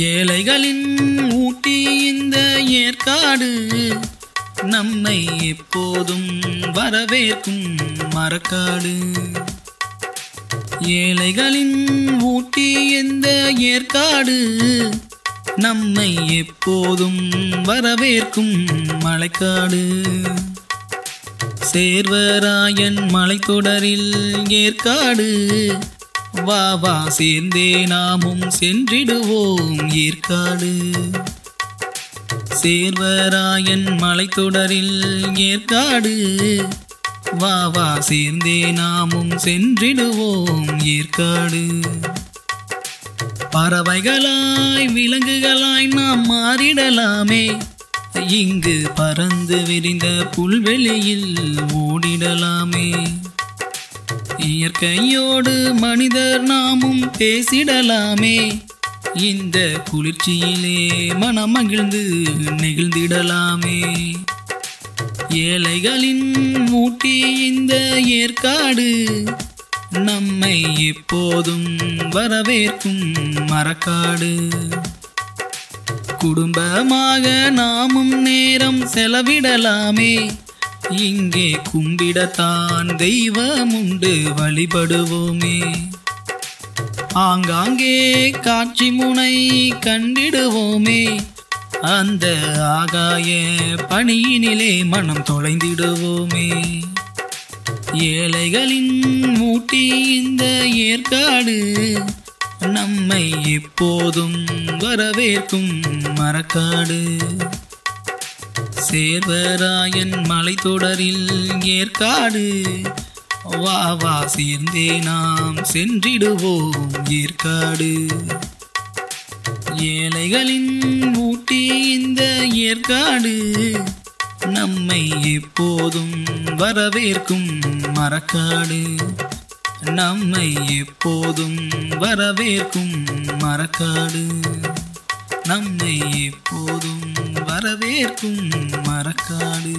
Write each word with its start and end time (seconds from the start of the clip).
ஏழைகளின் 0.00 0.96
ஊட்டி 1.32 2.04
இந்த 2.06 2.62
ஏற்காடு 2.66 3.50
நம்மை 4.62 5.26
எப்போதும் 5.48 6.40
வரவேற்கும் 6.72 7.76
மரக்காடு. 8.10 8.94
ஏழைகளின் 10.80 12.20
ஊட்டி 12.20 12.92
எந்த 12.92 13.52
ஏற்காடு 13.58 14.38
நம்மை 15.56 16.36
எப்போதும் 16.36 17.30
வரவேற்கும் 17.62 18.66
மலைக்காடு. 19.00 19.82
சேர்வராயன் 21.72 23.08
மலைத்தொடரில் 23.08 24.48
ஏற்காடு 24.48 25.28
வா 26.32 26.74
வா 26.74 27.08
சேர்ந்தே 27.08 27.86
நாமும் 27.86 28.40
சென்றிடுவோம் 28.40 29.92
ஏற்காடு. 29.92 30.80
சேர்வராயன் 32.62 33.96
மலைத்தொடரில் 33.96 35.36
ஏற்காடு. 35.36 36.36
வா 37.38 37.68
வா 37.68 38.00
சேர்ந்தே 38.00 38.70
நாமும் 38.70 39.30
சென்றிடுவோம் 39.30 40.82
ஏற்காடு. 40.82 41.66
பறவைகளாய் 43.52 44.88
விலங்குகளாய் 44.92 45.94
நாம் 45.94 46.30
மாறிடலாமே. 46.30 47.60
இங்கு 48.28 48.90
பறந்து 48.94 49.62
விரிந்த 49.62 50.28
புல்வெளியில் 50.30 51.36
ஓடிடலாமே. 51.74 53.18
இயற்கையோடு 54.44 55.74
மனிதர் 55.74 56.42
நாமும் 56.42 57.10
பேசிடலாமே. 57.18 58.64
இந்த 59.14 59.82
குளிர்ச்சியிலே 59.92 61.16
மனம் 61.18 61.50
மகிழ்ந்து 61.50 62.22
நெகிழ்ந்திடலாமே. 62.56 64.12
ஏழைகளின் 65.28 66.68
ஊட்டி 66.70 67.46
இந்த 67.46 68.00
ஏற்காடு 68.04 69.24
நம்மை 69.90 70.86
எப்போதும் 70.86 71.76
வரவேற்கும் 72.10 73.12
மரக்காடு. 73.46 74.48
குடும்பமாக 76.18 77.50
நாமும் 77.50 78.22
நேரம் 78.22 78.80
செலவிடலாமே. 78.80 80.30
இங்கே 80.90 81.58
கும்பிடத்தான் 81.72 82.94
தெய்வமுண்டு 82.96 84.12
வழிபடுவோமே. 84.36 85.88
ஆங்காங்கே 87.12 88.30
காட்சி 88.30 88.92
முனை 88.92 89.72
கண்டிடுவோமே. 89.72 91.20
அந்த 91.80 92.38
ஆகாய 92.62 93.46
பணியினிலே 93.88 94.84
மனம் 94.84 95.24
தொலைந்திடுவோமே. 95.30 96.80
ஏழைகளின் 97.92 99.22
மூட்டி 99.22 99.88
இந்த 100.14 100.44
ஏற்காடு 100.66 101.98
நம்மை 102.60 103.34
எப்போதும் 103.52 104.44
வரவேற்கும் 104.78 105.80
மரக்காடு. 106.14 107.18
சேர்வராயன் 108.88 110.26
மலைத்தொடரில் 110.26 111.62
ஏற்காடு. 111.64 112.62
வா 113.42 113.94
வா 113.94 114.26
சேர்ந்தே 114.26 114.98
நாம் 114.98 115.56
சென்றிடுவோம் 115.56 117.10
ஏற்காடு. 117.10 118.06
ஏழைகளின் 119.76 121.16
ஊட்டி 121.16 121.92
இந்த 121.92 122.46
ஏற்காடு. 122.52 123.52
நம்மை 124.46 125.32
எப்போதும் 125.32 126.24
வரவேற்கும் 126.46 127.60
மரக்காடு. 127.94 128.96
நம்மை 129.80 130.76
எப்போதும் 130.78 131.68
வரவேற்கும் 131.90 133.04
மரக்காடு. 133.38 134.26
நம்மை 135.44 136.24
எப்போதும் 136.24 137.12
வரவேற்கும் 137.34 138.50
மரக்காடு. 138.88 139.74